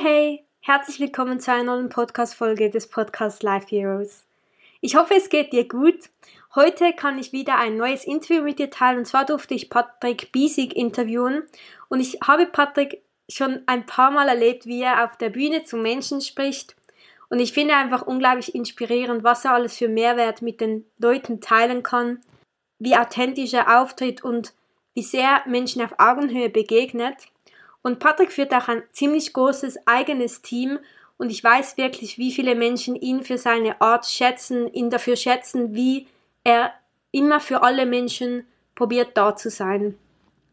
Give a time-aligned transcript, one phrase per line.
[0.00, 0.44] Hey, hey!
[0.60, 4.26] Herzlich willkommen zu einer neuen Podcast-Folge des Podcasts Life Heroes.
[4.80, 5.98] Ich hoffe, es geht dir gut.
[6.54, 10.30] Heute kann ich wieder ein neues Interview mit dir teilen und zwar durfte ich Patrick
[10.30, 11.42] Biesig interviewen
[11.88, 15.76] und ich habe Patrick schon ein paar Mal erlebt, wie er auf der Bühne zu
[15.76, 16.76] Menschen spricht
[17.28, 21.82] und ich finde einfach unglaublich inspirierend, was er alles für Mehrwert mit den Leuten teilen
[21.82, 22.20] kann,
[22.78, 24.52] wie authentisch er auftritt und
[24.94, 27.16] wie sehr Menschen auf Augenhöhe begegnet.
[27.88, 30.78] Und Patrick führt auch ein ziemlich großes eigenes Team
[31.16, 35.74] und ich weiß wirklich, wie viele Menschen ihn für seine Art schätzen, ihn dafür schätzen,
[35.74, 36.06] wie
[36.44, 36.74] er
[37.12, 39.96] immer für alle Menschen probiert da zu sein.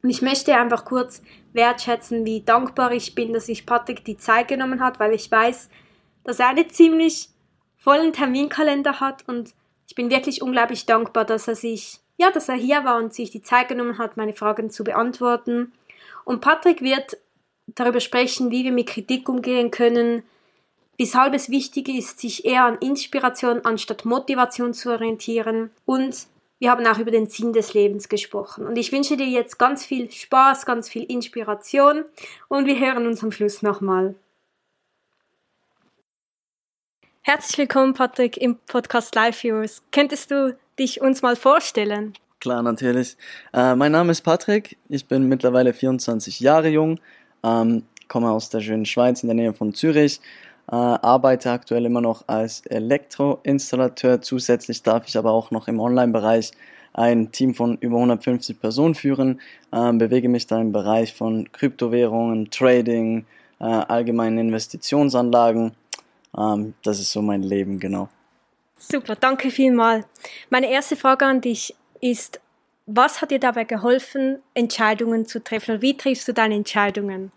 [0.02, 4.48] Und ich möchte einfach kurz wertschätzen, wie dankbar ich bin, dass sich Patrick die Zeit
[4.48, 5.70] genommen hat, weil ich weiß,
[6.24, 7.32] dass er einen ziemlich
[7.76, 9.54] vollen Terminkalender hat und
[9.90, 13.30] ich bin wirklich unglaublich dankbar, dass er sich, ja, dass er hier war und sich
[13.30, 15.74] die Zeit genommen hat, meine Fragen zu beantworten.
[16.24, 17.18] Und Patrick wird
[17.68, 20.24] darüber sprechen, wie wir mit Kritik umgehen können,
[20.98, 26.28] weshalb es wichtig ist, sich eher an Inspiration anstatt Motivation zu orientieren und
[26.60, 28.66] wir haben auch über den Sinn des Lebens gesprochen.
[28.66, 32.06] Und ich wünsche dir jetzt ganz viel Spaß, ganz viel Inspiration
[32.48, 34.16] und wir hören uns am Schluss nochmal.
[37.24, 39.82] Herzlich willkommen, Patrick, im Podcast Life Heroes.
[39.92, 42.14] Könntest du dich uns mal vorstellen?
[42.40, 43.18] Klar, natürlich.
[43.52, 44.78] Äh, mein Name ist Patrick.
[44.90, 47.00] Ich bin mittlerweile 24 Jahre jung,
[47.46, 50.20] ähm, komme aus der schönen Schweiz in der Nähe von Zürich,
[50.72, 54.22] äh, arbeite aktuell immer noch als Elektroinstallateur.
[54.22, 56.52] Zusätzlich darf ich aber auch noch im Online-Bereich
[56.94, 59.42] ein Team von über 150 Personen führen,
[59.72, 63.26] äh, bewege mich da im Bereich von Kryptowährungen, Trading,
[63.60, 65.74] äh, allgemeinen Investitionsanlagen.
[66.38, 68.10] Ähm, das ist so mein Leben, genau.
[68.78, 70.06] Super, danke vielmals.
[70.50, 72.40] Meine erste Frage an dich ist,
[72.86, 75.82] was hat dir dabei geholfen, Entscheidungen zu treffen?
[75.82, 77.32] Wie triffst du deine Entscheidungen?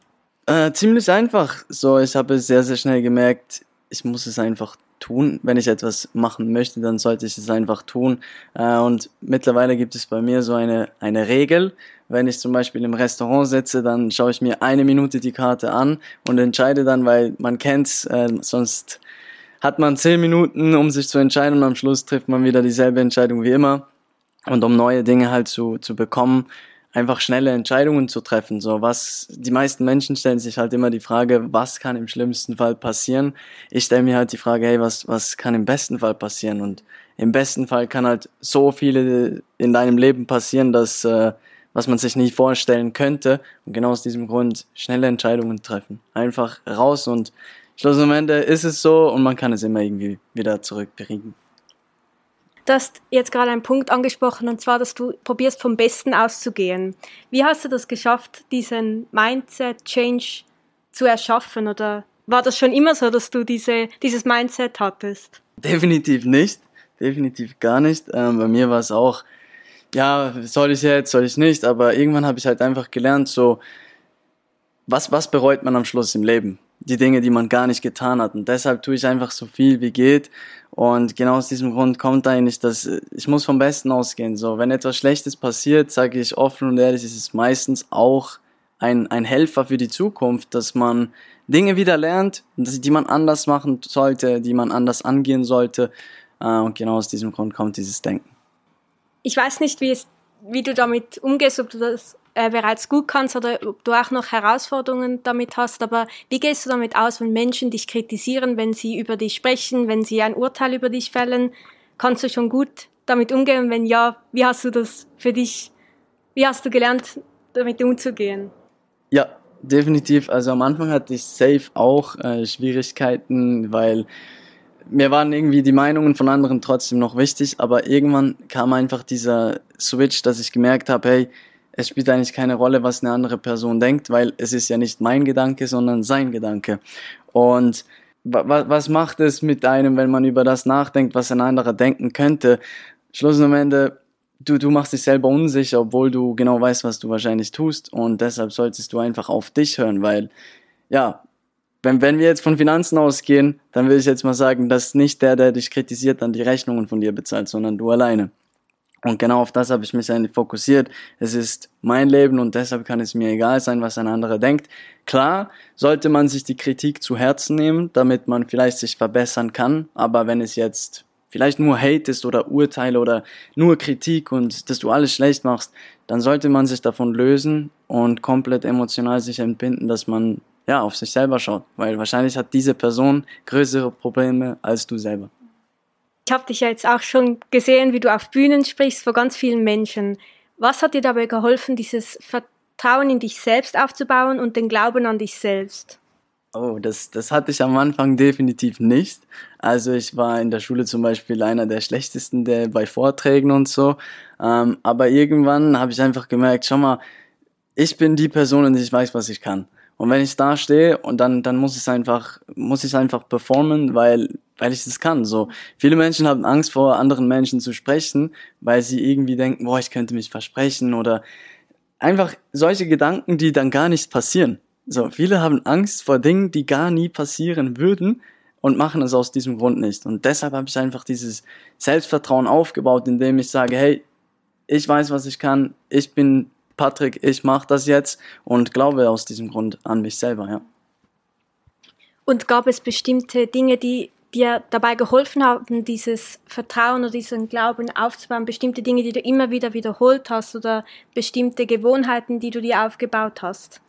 [0.46, 1.64] Äh, ziemlich einfach.
[1.68, 5.40] So, ich habe sehr, sehr schnell gemerkt, ich muss es einfach tun.
[5.42, 8.20] Wenn ich etwas machen möchte, dann sollte ich es einfach tun.
[8.54, 11.74] Äh, und mittlerweile gibt es bei mir so eine, eine Regel.
[12.08, 15.72] Wenn ich zum Beispiel im Restaurant sitze, dann schaue ich mir eine Minute die Karte
[15.72, 19.00] an und entscheide dann, weil man kennt, äh, sonst
[19.60, 23.00] hat man zehn Minuten, um sich zu entscheiden und am Schluss trifft man wieder dieselbe
[23.00, 23.88] Entscheidung wie immer.
[24.50, 26.46] Und um neue Dinge halt zu, zu bekommen,
[26.92, 28.60] einfach schnelle Entscheidungen zu treffen.
[28.60, 32.56] So was, die meisten Menschen stellen sich halt immer die Frage, was kann im schlimmsten
[32.56, 33.34] Fall passieren?
[33.70, 36.60] Ich stelle mir halt die Frage, hey, was, was kann im besten Fall passieren?
[36.60, 36.82] Und
[37.16, 41.32] im besten Fall kann halt so viele in deinem Leben passieren, dass, äh,
[41.74, 43.40] was man sich nicht vorstellen könnte.
[43.66, 46.00] Und genau aus diesem Grund schnelle Entscheidungen treffen.
[46.14, 47.32] Einfach raus und
[47.76, 51.34] Schluss am Ende ist es so und man kann es immer irgendwie wieder zurückbringen.
[52.68, 56.94] Du hast jetzt gerade einen Punkt angesprochen, und zwar, dass du probierst, vom Besten auszugehen.
[57.30, 60.42] Wie hast du das geschafft, diesen Mindset-Change
[60.92, 61.66] zu erschaffen?
[61.66, 65.40] Oder war das schon immer so, dass du diese, dieses Mindset hattest?
[65.56, 66.60] Definitiv nicht.
[67.00, 68.04] Definitiv gar nicht.
[68.12, 69.24] Ähm, bei mir war es auch,
[69.94, 73.60] ja, soll ich jetzt, soll ich nicht, aber irgendwann habe ich halt einfach gelernt, so,
[74.86, 76.58] was, was bereut man am Schluss im Leben?
[76.80, 78.34] die Dinge, die man gar nicht getan hat.
[78.34, 80.30] Und deshalb tue ich einfach so viel wie geht.
[80.78, 84.36] Und genau aus diesem Grund kommt eigentlich, dass ich muss vom Besten ausgehen.
[84.36, 88.38] So, wenn etwas Schlechtes passiert, sage ich offen und ehrlich, ist es meistens auch
[88.78, 91.12] ein, ein Helfer für die Zukunft, dass man
[91.48, 95.90] Dinge wieder lernt, die man anders machen sollte, die man anders angehen sollte.
[96.38, 98.30] Äh, und genau aus diesem Grund kommt dieses Denken.
[99.24, 100.06] Ich weiß nicht, wie, es,
[100.42, 104.10] wie du damit umgehst, ob du das äh, bereits gut kannst oder ob du auch
[104.10, 105.82] noch Herausforderungen damit hast.
[105.82, 109.88] Aber wie gehst du damit aus, wenn Menschen dich kritisieren, wenn sie über dich sprechen,
[109.88, 111.52] wenn sie ein Urteil über dich fällen?
[111.98, 113.70] Kannst du schon gut damit umgehen?
[113.70, 115.72] Wenn ja, wie hast du das für dich,
[116.34, 117.20] wie hast du gelernt,
[117.54, 118.50] damit umzugehen?
[119.10, 120.30] Ja, definitiv.
[120.30, 124.06] Also am Anfang hatte ich safe auch äh, Schwierigkeiten, weil
[124.90, 129.60] mir waren irgendwie die Meinungen von anderen trotzdem noch wichtig, aber irgendwann kam einfach dieser
[129.78, 131.28] Switch, dass ich gemerkt habe, hey,
[131.72, 135.00] es spielt eigentlich keine Rolle, was eine andere Person denkt, weil es ist ja nicht
[135.00, 136.80] mein Gedanke, sondern sein Gedanke.
[137.32, 137.84] Und
[138.24, 142.58] was macht es mit einem, wenn man über das nachdenkt, was ein anderer denken könnte?
[143.12, 144.00] Schluss am Ende,
[144.40, 147.92] du, du machst dich selber unsicher, obwohl du genau weißt, was du wahrscheinlich tust.
[147.92, 150.30] Und deshalb solltest du einfach auf dich hören, weil,
[150.88, 151.22] ja,
[151.82, 155.22] wenn, wenn wir jetzt von Finanzen ausgehen, dann will ich jetzt mal sagen, dass nicht
[155.22, 158.30] der, der dich kritisiert, dann die Rechnungen von dir bezahlt, sondern du alleine.
[159.04, 160.90] Und genau auf das habe ich mich eigentlich fokussiert.
[161.20, 164.68] Es ist mein Leben und deshalb kann es mir egal sein, was ein anderer denkt.
[165.06, 169.88] Klar, sollte man sich die Kritik zu Herzen nehmen, damit man vielleicht sich verbessern kann.
[169.94, 173.22] Aber wenn es jetzt vielleicht nur Hate ist oder Urteile oder
[173.54, 175.72] nur Kritik und dass du alles schlecht machst,
[176.08, 180.94] dann sollte man sich davon lösen und komplett emotional sich entbinden, dass man ja auf
[180.94, 185.30] sich selber schaut, weil wahrscheinlich hat diese Person größere Probleme als du selber.
[186.26, 189.34] Ich habe dich ja jetzt auch schon gesehen, wie du auf Bühnen sprichst vor ganz
[189.34, 190.18] vielen Menschen.
[190.58, 195.18] Was hat dir dabei geholfen, dieses Vertrauen in dich selbst aufzubauen und den Glauben an
[195.18, 195.98] dich selbst?
[196.54, 199.22] Oh, das, das hatte ich am Anfang definitiv nicht.
[199.58, 203.68] Also ich war in der Schule zum Beispiel einer der schlechtesten der bei Vorträgen und
[203.68, 203.96] so.
[204.40, 207.00] Ähm, aber irgendwann habe ich einfach gemerkt, schau mal,
[207.74, 209.66] ich bin die Person und ich weiß, was ich kann.
[209.98, 213.94] Und wenn ich da stehe und dann, dann muss ich einfach, muss ich einfach performen,
[213.94, 215.24] weil, weil ich das kann.
[215.24, 215.48] So.
[215.76, 218.30] Viele Menschen haben Angst vor anderen Menschen zu sprechen,
[218.60, 221.22] weil sie irgendwie denken, boah, ich könnte mich versprechen oder
[221.98, 224.60] einfach solche Gedanken, die dann gar nicht passieren.
[224.86, 225.10] So.
[225.10, 228.22] Viele haben Angst vor Dingen, die gar nie passieren würden
[228.60, 230.06] und machen es aus diesem Grund nicht.
[230.06, 231.42] Und deshalb habe ich einfach dieses
[231.76, 234.04] Selbstvertrauen aufgebaut, indem ich sage, hey,
[234.68, 239.26] ich weiß, was ich kann, ich bin Patrick, ich mache das jetzt und glaube aus
[239.26, 240.60] diesem Grund an mich selber, ja.
[242.24, 247.90] Und gab es bestimmte Dinge, die dir dabei geholfen haben, dieses Vertrauen oder diesen Glauben
[247.96, 250.84] aufzubauen, bestimmte Dinge, die du immer wieder wiederholt hast oder
[251.14, 253.80] bestimmte Gewohnheiten, die du dir aufgebaut hast?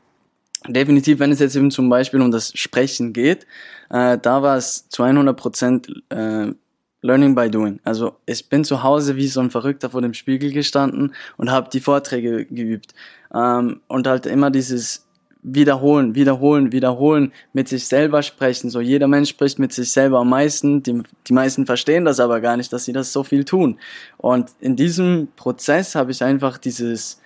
[0.67, 3.45] Definitiv, wenn es jetzt eben zum Beispiel um das Sprechen geht,
[3.89, 6.51] äh, da war es zu 100 Prozent äh,
[7.01, 7.79] Learning by doing.
[7.83, 11.69] Also ich bin zu Hause wie so ein Verrückter vor dem Spiegel gestanden und habe
[11.69, 12.93] die Vorträge geübt.
[13.33, 15.05] Ähm, und halt immer dieses
[15.41, 18.69] Wiederholen, wiederholen, wiederholen, mit sich selber sprechen.
[18.69, 20.83] So jeder Mensch spricht mit sich selber am meisten.
[20.83, 23.79] Die, die meisten verstehen das aber gar nicht, dass sie das so viel tun.
[24.17, 27.21] Und in diesem Prozess habe ich einfach dieses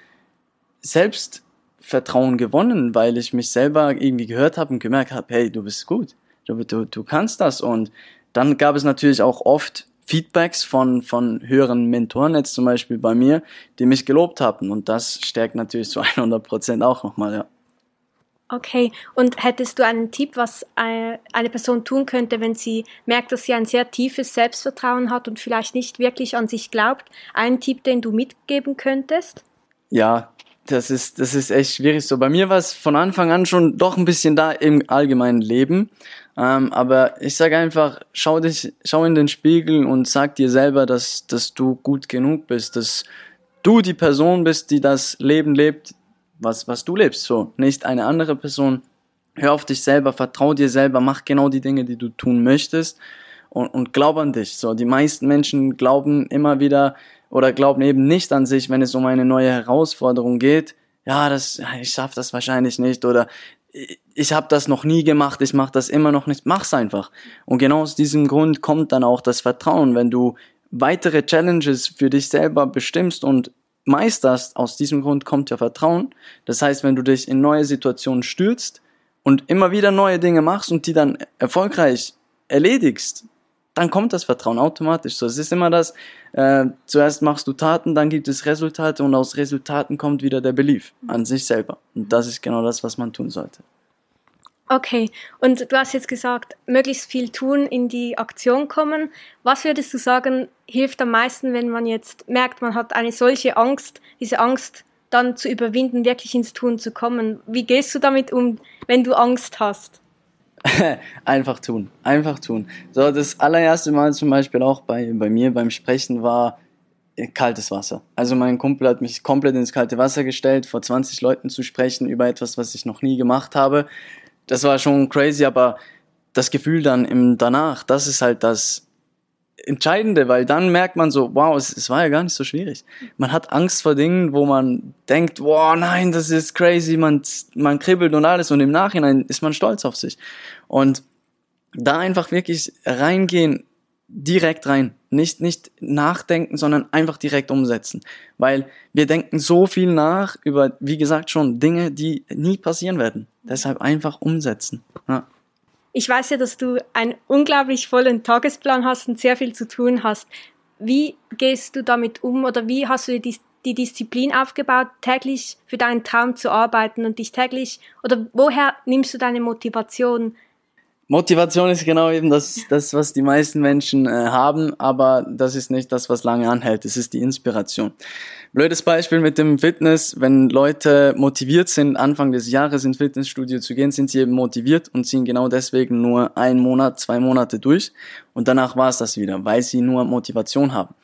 [0.81, 5.87] Selbstvertrauen gewonnen, weil ich mich selber irgendwie gehört habe und gemerkt habe, hey, du bist
[5.87, 6.15] gut.
[6.45, 7.91] Du, du, du kannst das und
[8.33, 13.15] dann gab es natürlich auch oft Feedbacks von, von höheren Mentoren, jetzt zum Beispiel bei
[13.15, 13.41] mir,
[13.80, 14.69] die mich gelobt haben.
[14.69, 17.45] Und das stärkt natürlich zu 100 Prozent auch nochmal, ja.
[18.50, 23.44] Okay, und hättest du einen Tipp, was eine Person tun könnte, wenn sie merkt, dass
[23.44, 27.06] sie ein sehr tiefes Selbstvertrauen hat und vielleicht nicht wirklich an sich glaubt?
[27.33, 29.44] Einen Tipp, den du mitgeben könntest?
[29.89, 30.33] Ja,
[30.68, 32.18] das ist, das ist echt schwierig so.
[32.18, 35.89] Bei mir war es von Anfang an schon doch ein bisschen da im allgemeinen Leben.
[36.35, 40.85] Ähm, aber ich sage einfach, schau dich, schau in den Spiegel und sag dir selber,
[40.85, 43.03] dass, dass du gut genug bist, dass
[43.62, 45.94] du die Person bist, die das Leben lebt,
[46.39, 48.81] was, was du lebst, so, nicht eine andere Person.
[49.35, 53.00] Hör auf dich selber, vertrau dir selber, mach genau die Dinge, die du tun möchtest
[53.50, 54.57] und, und glaub an dich.
[54.57, 56.95] So, die meisten Menschen glauben immer wieder
[57.30, 60.75] oder glauben eben nicht an sich, wenn es um eine neue Herausforderung geht.
[61.06, 63.27] Ja, das, ich schaff das wahrscheinlich nicht oder
[64.13, 67.11] ich habe das noch nie gemacht, ich mache das immer noch nicht, mach's einfach.
[67.45, 70.35] Und genau aus diesem Grund kommt dann auch das Vertrauen, wenn du
[70.71, 73.51] weitere Challenges für dich selber bestimmst und
[73.85, 76.13] meisterst, aus diesem Grund kommt ja Vertrauen.
[76.45, 78.81] Das heißt, wenn du dich in neue Situationen stürzt
[79.23, 82.13] und immer wieder neue Dinge machst und die dann erfolgreich
[82.47, 83.25] erledigst,
[83.75, 85.15] dann kommt das Vertrauen automatisch.
[85.15, 85.94] So, es ist immer das,
[86.33, 90.53] äh, zuerst machst du Taten, dann gibt es Resultate und aus Resultaten kommt wieder der
[90.53, 91.77] Belief an sich selber.
[91.95, 93.63] Und das ist genau das, was man tun sollte.
[94.69, 99.09] Okay, und du hast jetzt gesagt, möglichst viel tun, in die Aktion kommen.
[99.44, 103.57] Was würdest du sagen, hilft am meisten, wenn man jetzt merkt, man hat eine solche
[103.57, 107.42] Angst, diese Angst dann zu überwinden, wirklich ins Tun zu kommen?
[107.45, 110.01] Wie gehst du damit um, wenn du Angst hast?
[111.25, 112.67] einfach tun, einfach tun.
[112.91, 116.57] So, das allererste Mal zum Beispiel auch bei, bei mir beim Sprechen war
[117.33, 118.01] kaltes Wasser.
[118.15, 122.09] Also mein Kumpel hat mich komplett ins kalte Wasser gestellt, vor 20 Leuten zu sprechen
[122.09, 123.85] über etwas, was ich noch nie gemacht habe
[124.47, 125.77] das war schon crazy, aber
[126.33, 128.87] das Gefühl dann im danach, das ist halt das
[129.65, 132.83] Entscheidende, weil dann merkt man so, wow, es, es war ja gar nicht so schwierig.
[133.17, 137.21] Man hat Angst vor Dingen, wo man denkt, wow, nein, das ist crazy, man,
[137.55, 140.17] man kribbelt und alles und im Nachhinein ist man stolz auf sich.
[140.67, 141.03] Und
[141.73, 143.63] da einfach wirklich reingehen,
[144.07, 144.93] direkt rein.
[145.09, 148.01] Nicht, nicht nachdenken, sondern einfach direkt umsetzen.
[148.37, 153.27] Weil wir denken so viel nach über, wie gesagt, schon Dinge, die nie passieren werden.
[153.43, 154.83] Deshalb einfach umsetzen.
[155.07, 155.27] Ja.
[155.94, 160.04] Ich weiß ja, dass du einen unglaublich vollen Tagesplan hast und sehr viel zu tun
[160.04, 160.28] hast.
[160.80, 165.78] Wie gehst du damit um oder wie hast du die, die Disziplin aufgebaut, täglich für
[165.78, 170.35] deinen Traum zu arbeiten und dich täglich oder woher nimmst du deine Motivation,
[171.13, 175.69] Motivation ist genau eben das, das was die meisten Menschen äh, haben, aber das ist
[175.69, 176.85] nicht das, was lange anhält.
[176.85, 177.91] Es ist die Inspiration.
[178.51, 180.19] Blödes Beispiel mit dem Fitness.
[180.19, 184.89] Wenn Leute motiviert sind, Anfang des Jahres ins Fitnessstudio zu gehen, sind sie eben motiviert
[184.91, 187.91] und ziehen genau deswegen nur einen Monat, zwei Monate durch.
[188.33, 190.95] Und danach war es das wieder, weil sie nur Motivation haben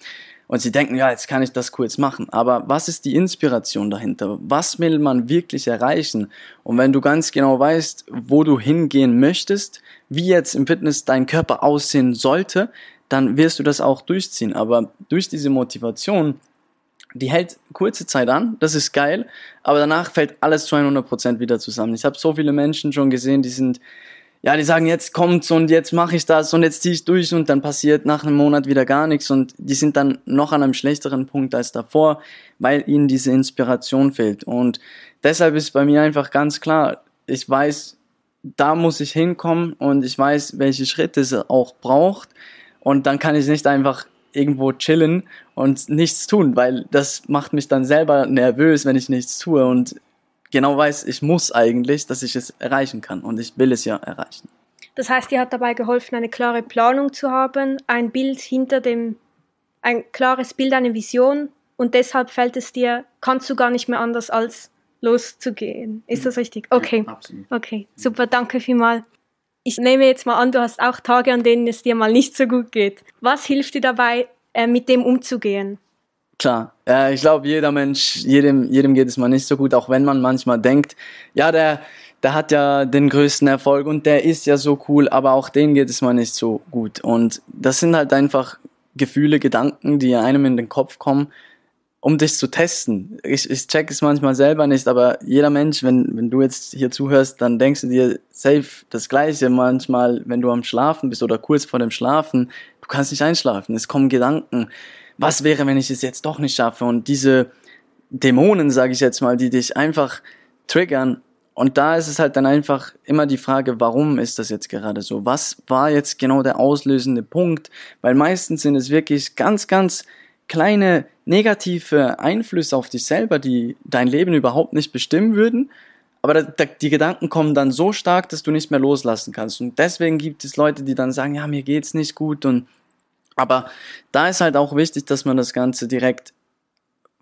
[0.50, 2.28] und sie denken, ja, jetzt kann ich das kurz machen.
[2.32, 4.40] Aber was ist die Inspiration dahinter?
[4.42, 6.32] Was will man wirklich erreichen?
[6.64, 11.28] Und wenn du ganz genau weißt, wo du hingehen möchtest, wie jetzt im Fitness dein
[11.28, 12.72] Körper aussehen sollte,
[13.10, 14.54] dann wirst du das auch durchziehen.
[14.54, 16.40] Aber durch diese Motivation,
[17.14, 19.28] die hält kurze Zeit an, das ist geil,
[19.62, 21.94] aber danach fällt alles zu 100% wieder zusammen.
[21.94, 23.80] Ich habe so viele Menschen schon gesehen, die sind
[24.42, 27.34] ja, die sagen, jetzt kommt's und jetzt mache ich das und jetzt ziehe ich durch
[27.34, 30.64] und dann passiert nach einem Monat wieder gar nichts und die sind dann noch an
[30.64, 32.22] einem schlechteren Punkt als davor,
[32.58, 34.46] weil ihnen diese Inspiration fehlt.
[34.46, 34.80] Und
[35.24, 37.98] deshalb ist bei mir einfach ganz klar, ich weiß,
[38.44, 42.30] da muss ich hinkommen und ich weiß, welche Schritte es auch braucht
[42.80, 45.24] und dann kann ich nicht einfach irgendwo chillen
[45.56, 49.96] und nichts tun, weil das macht mich dann selber nervös, wenn ich nichts tue und
[50.52, 53.98] genau weiß, ich muss eigentlich, dass ich es erreichen kann und ich will es ja
[53.98, 54.50] erreichen.
[54.96, 59.16] Das heißt, dir hat dabei geholfen, eine klare Planung zu haben, ein Bild hinter dem,
[59.82, 64.00] ein klares Bild, eine Vision und deshalb fällt es dir, kannst du gar nicht mehr
[64.00, 66.04] anders als loszugehen.
[66.08, 66.68] Ist das richtig?
[66.70, 67.04] Okay.
[67.06, 67.46] Ja, absolut.
[67.50, 69.06] Okay, super, danke vielmals.
[69.64, 72.36] Ich nehme jetzt mal an, du hast auch Tage, an denen es dir mal nicht
[72.36, 73.04] so gut geht.
[73.22, 75.78] Was hilft dir dabei, äh, mit dem umzugehen?
[76.40, 79.90] Klar, äh, ich glaube, jeder Mensch, jedem, jedem geht es mal nicht so gut, auch
[79.90, 80.96] wenn man manchmal denkt,
[81.34, 81.82] ja, der,
[82.24, 85.76] der hat ja den größten Erfolg und der ist ja so cool, aber auch denen
[85.76, 87.02] geht es mal nicht so gut.
[87.02, 88.58] Und das sind halt einfach
[88.96, 91.28] Gefühle, Gedanken, die einem in den Kopf kommen,
[92.00, 93.20] um dich zu testen.
[93.24, 96.90] Ich, ich check es manchmal selber nicht, aber jeder Mensch, wenn, wenn du jetzt hier
[96.90, 101.38] zuhörst, dann denkst du dir safe das Gleiche manchmal, wenn du am Schlafen bist oder
[101.38, 102.50] kurz vor dem Schlafen,
[102.82, 104.70] du kannst nicht einschlafen, es kommen Gedanken
[105.20, 106.86] was wäre, wenn ich es jetzt doch nicht schaffe?
[106.86, 107.52] Und diese
[108.10, 110.22] Dämonen, sage ich jetzt mal, die dich einfach
[110.68, 111.22] triggern.
[111.54, 115.02] Und da ist es halt dann einfach immer die Frage, warum ist das jetzt gerade
[115.02, 115.26] so?
[115.26, 117.70] Was war jetzt genau der auslösende Punkt?
[118.02, 120.06] Weil meistens sind es wirklich ganz, ganz
[120.48, 125.70] kleine negative Einflüsse auf dich selber, die dein Leben überhaupt nicht bestimmen würden.
[126.22, 129.60] Aber die Gedanken kommen dann so stark, dass du nicht mehr loslassen kannst.
[129.60, 132.68] Und deswegen gibt es Leute, die dann sagen, ja, mir geht's nicht gut und
[133.40, 133.70] aber
[134.12, 136.34] da ist halt auch wichtig, dass man das Ganze direkt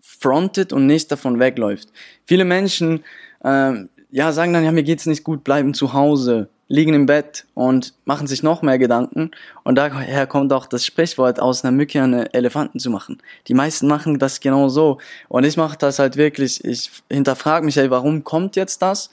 [0.01, 1.89] frontet und nicht davon wegläuft.
[2.25, 3.03] Viele Menschen
[3.43, 7.45] ähm, ja, sagen dann, ja, mir geht's nicht gut, bleiben zu Hause, liegen im Bett
[7.53, 9.31] und machen sich noch mehr Gedanken.
[9.63, 13.21] Und daher kommt auch das Sprichwort, aus einer Mücke eine Elefanten zu machen.
[13.47, 14.99] Die meisten machen das genau so.
[15.27, 19.09] Und ich mache das halt wirklich, ich hinterfrage mich, ey, warum kommt jetzt das?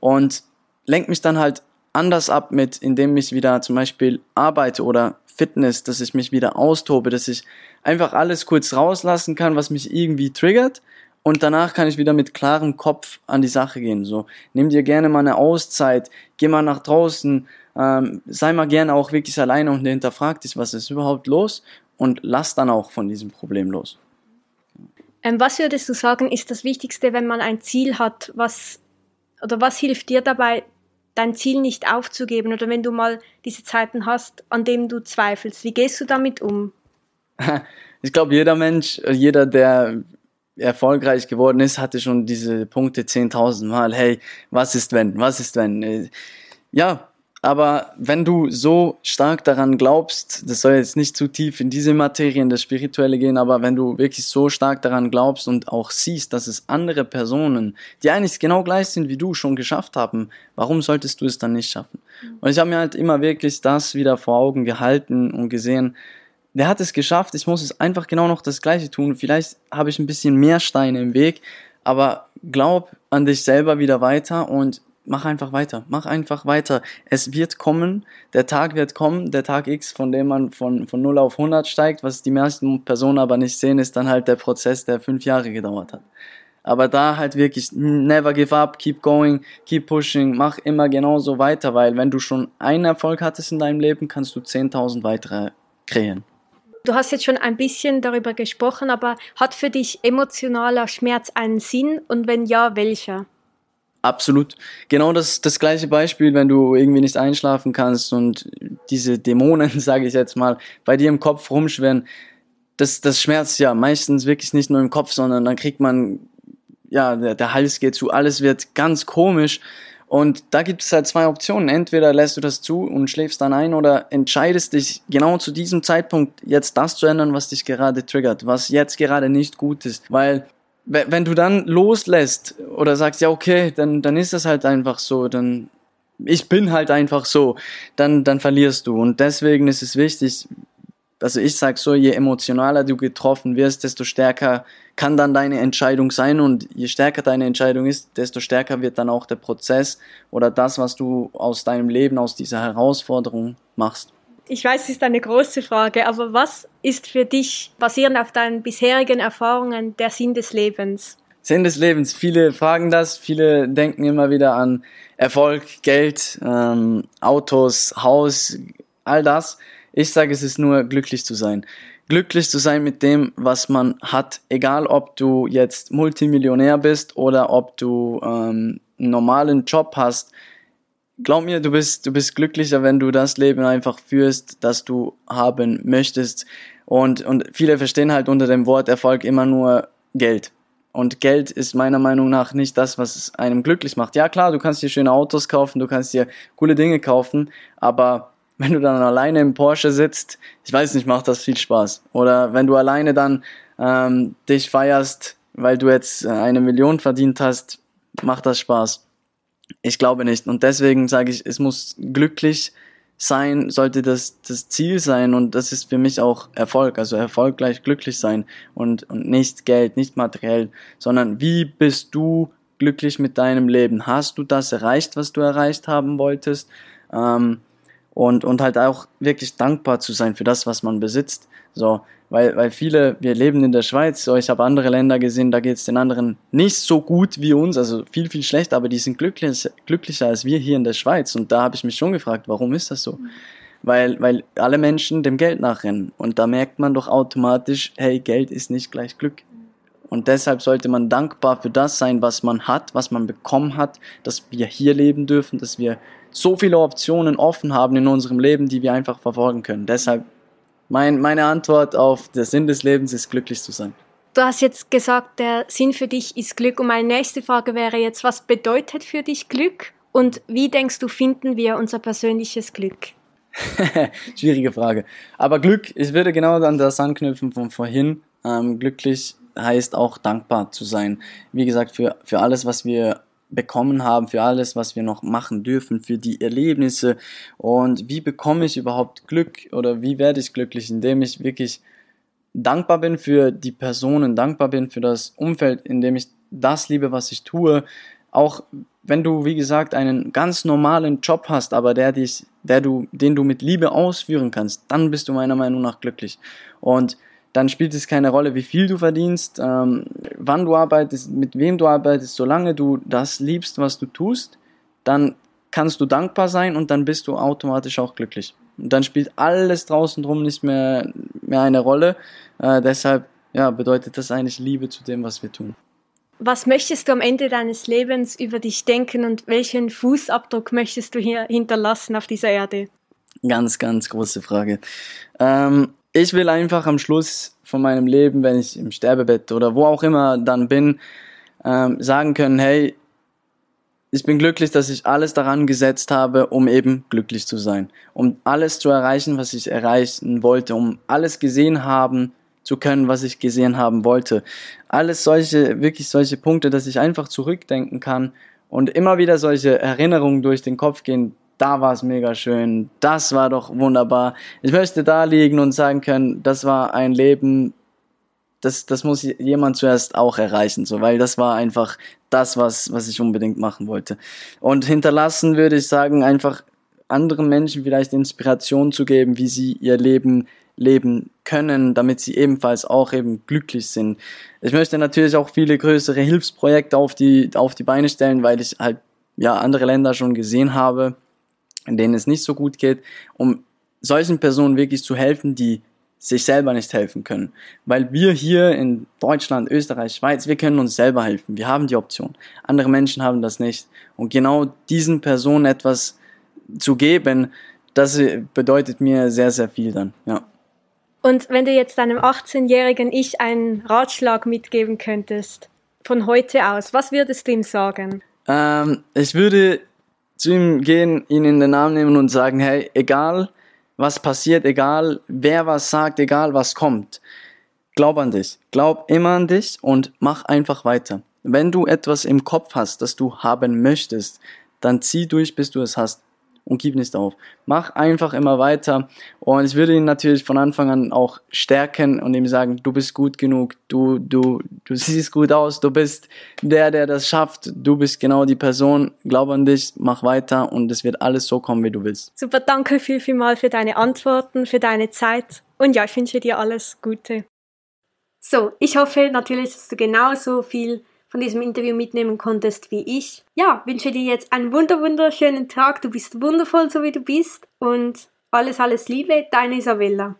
[0.00, 0.42] Und
[0.86, 1.62] lenke mich dann halt
[1.92, 6.56] anders ab mit, indem ich wieder zum Beispiel arbeite oder Fitness, dass ich mich wieder
[6.56, 7.44] austobe, dass ich
[7.82, 10.82] einfach alles kurz rauslassen kann, was mich irgendwie triggert
[11.22, 14.04] und danach kann ich wieder mit klarem Kopf an die Sache gehen.
[14.04, 18.94] So, nimm dir gerne mal eine Auszeit, geh mal nach draußen, ähm, sei mal gerne
[18.94, 21.62] auch wirklich alleine und hinterfrag dich, was ist überhaupt los
[21.96, 23.98] und lass dann auch von diesem Problem los.
[25.22, 28.32] Ähm, was würdest du sagen, ist das Wichtigste, wenn man ein Ziel hat?
[28.34, 28.80] Was
[29.42, 30.64] oder was hilft dir dabei,
[31.18, 35.64] dein Ziel nicht aufzugeben oder wenn du mal diese Zeiten hast, an denen du zweifelst,
[35.64, 36.72] wie gehst du damit um?
[38.00, 40.04] Ich glaube, jeder Mensch, jeder, der
[40.56, 43.92] erfolgreich geworden ist, hatte schon diese Punkte 10.000 Mal.
[43.92, 44.20] Hey,
[44.52, 45.18] was ist wenn?
[45.18, 46.08] Was ist wenn?
[46.70, 47.08] Ja,
[47.40, 51.94] aber wenn du so stark daran glaubst, das soll jetzt nicht zu tief in diese
[51.94, 55.92] Materie, in das Spirituelle gehen, aber wenn du wirklich so stark daran glaubst und auch
[55.92, 60.30] siehst, dass es andere Personen, die eigentlich genau gleich sind wie du, schon geschafft haben,
[60.56, 62.00] warum solltest du es dann nicht schaffen?
[62.22, 62.38] Mhm.
[62.40, 65.96] Und ich habe mir halt immer wirklich das wieder vor Augen gehalten und gesehen,
[66.54, 69.14] der hat es geschafft, ich muss es einfach genau noch das Gleiche tun.
[69.14, 71.40] Vielleicht habe ich ein bisschen mehr Steine im Weg,
[71.84, 76.82] aber glaub an dich selber wieder weiter und mach einfach weiter, mach einfach weiter.
[77.06, 81.02] Es wird kommen, der Tag wird kommen, der Tag X, von dem man von, von
[81.02, 82.02] 0 auf 100 steigt.
[82.02, 85.50] Was die meisten Personen aber nicht sehen, ist dann halt der Prozess, der fünf Jahre
[85.50, 86.02] gedauert hat.
[86.62, 91.74] Aber da halt wirklich never give up, keep going, keep pushing, mach immer genauso weiter,
[91.74, 95.50] weil wenn du schon einen Erfolg hattest in deinem Leben, kannst du 10.000 weitere
[95.86, 96.24] kreieren.
[96.84, 101.60] Du hast jetzt schon ein bisschen darüber gesprochen, aber hat für dich emotionaler Schmerz einen
[101.60, 103.26] Sinn und wenn ja, welcher?
[104.02, 104.54] Absolut.
[104.88, 108.48] Genau das, das gleiche Beispiel, wenn du irgendwie nicht einschlafen kannst und
[108.90, 112.06] diese Dämonen, sage ich jetzt mal, bei dir im Kopf rumschwirren.
[112.76, 116.20] Das, das schmerzt ja meistens wirklich nicht nur im Kopf, sondern dann kriegt man,
[116.88, 119.60] ja, der, der Hals geht zu, alles wird ganz komisch.
[120.06, 121.68] Und da gibt es halt zwei Optionen.
[121.68, 125.82] Entweder lässt du das zu und schläfst dann ein oder entscheidest dich genau zu diesem
[125.82, 130.04] Zeitpunkt jetzt das zu ändern, was dich gerade triggert, was jetzt gerade nicht gut ist.
[130.08, 130.46] Weil
[130.90, 135.28] wenn du dann loslässt oder sagst, ja okay, dann, dann ist das halt einfach so,
[135.28, 135.68] dann
[136.24, 137.56] ich bin halt einfach so,
[137.96, 139.00] dann, dann verlierst du.
[139.00, 140.48] Und deswegen ist es wichtig,
[141.20, 144.64] also ich sag so, je emotionaler du getroffen wirst, desto stärker
[144.96, 149.08] kann dann deine Entscheidung sein und je stärker deine Entscheidung ist, desto stärker wird dann
[149.08, 149.98] auch der Prozess
[150.30, 154.12] oder das, was du aus deinem Leben, aus dieser Herausforderung machst.
[154.50, 158.62] Ich weiß, es ist eine große Frage, aber was ist für dich, basierend auf deinen
[158.62, 161.18] bisherigen Erfahrungen, der Sinn des Lebens?
[161.42, 162.14] Sinn des Lebens.
[162.14, 164.84] Viele fragen das, viele denken immer wieder an
[165.18, 168.58] Erfolg, Geld, ähm, Autos, Haus,
[169.04, 169.58] all das.
[169.92, 171.66] Ich sage, es ist nur glücklich zu sein.
[172.08, 177.50] Glücklich zu sein mit dem, was man hat, egal ob du jetzt Multimillionär bist oder
[177.50, 180.32] ob du ähm, einen normalen Job hast.
[181.22, 185.16] Glaub mir, du bist, du bist glücklicher, wenn du das Leben einfach führst, das du
[185.28, 186.46] haben möchtest.
[186.84, 190.52] Und, und viele verstehen halt unter dem Wort Erfolg immer nur Geld.
[190.92, 194.16] Und Geld ist meiner Meinung nach nicht das, was einem glücklich macht.
[194.16, 198.32] Ja klar, du kannst dir schöne Autos kaufen, du kannst dir coole Dinge kaufen, aber
[198.56, 202.02] wenn du dann alleine im Porsche sitzt, ich weiß nicht, macht das viel Spaß.
[202.12, 203.44] Oder wenn du alleine dann
[203.78, 207.78] ähm, dich feierst, weil du jetzt äh, eine Million verdient hast,
[208.22, 209.07] macht das Spaß.
[209.82, 210.46] Ich glaube nicht.
[210.46, 212.72] Und deswegen sage ich, es muss glücklich
[213.16, 215.34] sein, sollte das das Ziel sein.
[215.34, 216.98] Und das ist für mich auch Erfolg.
[216.98, 218.44] Also Erfolg gleich glücklich sein.
[218.74, 224.06] Und, und nicht Geld, nicht materiell, sondern wie bist du glücklich mit deinem Leben?
[224.06, 226.68] Hast du das erreicht, was du erreicht haben wolltest?
[227.12, 227.60] Ähm,
[228.14, 231.48] und, und halt auch wirklich dankbar zu sein für das, was man besitzt.
[231.74, 235.50] So, weil, weil viele, wir leben in der Schweiz, so ich habe andere Länder gesehen,
[235.50, 238.88] da geht es den anderen nicht so gut wie uns, also viel, viel schlechter, aber
[238.88, 241.34] die sind glücklich, glücklicher als wir hier in der Schweiz.
[241.34, 243.12] Und da habe ich mich schon gefragt, warum ist das so?
[243.12, 243.30] Mhm.
[243.82, 246.12] Weil, weil alle Menschen dem Geld nachrennen.
[246.18, 249.42] Und da merkt man doch automatisch, hey, Geld ist nicht gleich Glück.
[250.10, 254.00] Und deshalb sollte man dankbar für das sein, was man hat, was man bekommen hat,
[254.22, 255.98] dass wir hier leben dürfen, dass wir
[256.30, 259.86] so viele Optionen offen haben in unserem Leben, die wir einfach verfolgen können.
[259.86, 260.24] Deshalb
[260.88, 263.94] mein, meine Antwort auf der Sinn des Lebens ist glücklich zu sein.
[264.34, 266.80] Du hast jetzt gesagt, der Sinn für dich ist Glück.
[266.80, 269.92] Und meine nächste Frage wäre jetzt, was bedeutet für dich Glück?
[270.12, 273.08] Und wie denkst du, finden wir unser persönliches Glück?
[274.36, 275.04] Schwierige Frage.
[275.36, 278.22] Aber Glück, ich würde genau an das anknüpfen von vorhin.
[278.44, 281.20] Ähm, glücklich heißt auch dankbar zu sein.
[281.52, 285.62] Wie gesagt, für, für alles, was wir bekommen haben, für alles, was wir noch machen
[285.62, 287.16] dürfen, für die Erlebnisse
[287.56, 291.80] und wie bekomme ich überhaupt Glück oder wie werde ich glücklich, indem ich wirklich
[292.52, 297.12] dankbar bin für die Personen, dankbar bin für das Umfeld, in dem ich das liebe,
[297.12, 297.84] was ich tue.
[298.30, 298.62] Auch
[299.02, 303.34] wenn du, wie gesagt, einen ganz normalen Job hast, aber der dich, der du, den
[303.34, 306.38] du mit Liebe ausführen kannst, dann bist du meiner Meinung nach glücklich.
[306.80, 307.16] Und
[307.52, 310.04] dann spielt es keine Rolle, wie viel du verdienst, ähm,
[310.36, 314.58] wann du arbeitest, mit wem du arbeitest, solange du das liebst, was du tust,
[315.04, 315.34] dann
[315.70, 318.54] kannst du dankbar sein und dann bist du automatisch auch glücklich.
[318.76, 322.16] Und dann spielt alles draußen drum nicht mehr, mehr eine Rolle.
[322.58, 325.74] Äh, deshalb ja, bedeutet das eigentlich Liebe zu dem, was wir tun.
[326.38, 331.18] Was möchtest du am Ende deines Lebens über dich denken und welchen Fußabdruck möchtest du
[331.18, 332.88] hier hinterlassen auf dieser Erde?
[333.46, 334.78] Ganz, ganz große Frage.
[335.40, 339.84] Ähm, ich will einfach am Schluss von meinem Leben, wenn ich im Sterbebett oder wo
[339.84, 341.00] auch immer dann bin,
[341.64, 342.96] ähm, sagen können, hey,
[344.10, 348.38] ich bin glücklich, dass ich alles daran gesetzt habe, um eben glücklich zu sein, um
[348.44, 353.38] alles zu erreichen, was ich erreichen wollte, um alles gesehen haben zu können, was ich
[353.38, 354.42] gesehen haben wollte.
[354.88, 358.32] Alles solche, wirklich solche Punkte, dass ich einfach zurückdenken kann
[358.70, 363.32] und immer wieder solche Erinnerungen durch den Kopf gehen, da war es mega schön, das
[363.34, 364.34] war doch wunderbar.
[364.62, 367.74] Ich möchte da liegen und sagen können, das war ein Leben,
[368.60, 371.98] das, das muss jemand zuerst auch erreichen, so, weil das war einfach
[372.30, 374.16] das, was, was ich unbedingt machen wollte.
[374.60, 376.62] Und hinterlassen würde ich sagen, einfach
[377.08, 382.84] anderen Menschen vielleicht Inspiration zu geben, wie sie ihr Leben leben können, damit sie ebenfalls
[382.84, 384.18] auch eben glücklich sind.
[384.60, 388.76] Ich möchte natürlich auch viele größere Hilfsprojekte auf die, auf die Beine stellen, weil ich
[388.78, 388.98] halt,
[389.36, 391.16] ja, andere Länder schon gesehen habe,
[391.96, 393.02] denen es nicht so gut geht,
[393.34, 393.64] um
[394.00, 395.82] solchen Personen wirklich zu helfen, die
[396.18, 397.52] sich selber nicht helfen können.
[397.86, 401.56] Weil wir hier in Deutschland, Österreich, Schweiz, wir können uns selber helfen.
[401.56, 402.34] Wir haben die Option.
[402.64, 403.86] Andere Menschen haben das nicht.
[404.16, 406.18] Und genau diesen Personen etwas
[406.78, 407.52] zu geben,
[407.94, 408.20] das
[408.54, 410.44] bedeutet mir sehr, sehr viel dann, ja.
[411.20, 415.68] Und wenn du jetzt deinem 18-jährigen Ich einen Ratschlag mitgeben könntest,
[416.04, 418.22] von heute aus, was würdest du ihm sagen?
[418.46, 419.80] Ähm, ich würde
[420.38, 423.50] zu ihm gehen, ihn in den Arm nehmen und sagen, hey, egal
[423.96, 427.20] was passiert, egal wer was sagt, egal was kommt,
[427.96, 428.58] glaub an dich.
[428.70, 431.22] Glaub immer an dich und mach einfach weiter.
[431.42, 434.40] Wenn du etwas im Kopf hast, das du haben möchtest,
[434.80, 436.22] dann zieh durch, bis du es hast
[436.68, 437.34] und gib nicht auf.
[437.66, 439.08] Mach einfach immer weiter.
[439.40, 443.14] Und ich würde ihn natürlich von Anfang an auch stärken und ihm sagen, du bist
[443.14, 446.28] gut genug, du, du, du siehst gut aus, du bist
[446.62, 450.70] der, der das schafft, du bist genau die Person, glaub an dich, mach weiter.
[450.70, 452.38] Und es wird alles so kommen, wie du willst.
[452.38, 455.62] Super, danke viel, viel mal für deine Antworten, für deine Zeit.
[455.78, 457.44] Und ja, ich wünsche dir alles Gute.
[458.40, 463.44] So, ich hoffe natürlich, dass du genauso viel von diesem Interview mitnehmen konntest wie ich.
[463.54, 466.02] Ja, wünsche dir jetzt einen wunder wunderschönen Tag.
[466.02, 467.68] Du bist wundervoll, so wie du bist.
[467.78, 470.36] Und alles, alles Liebe, deine Isabella.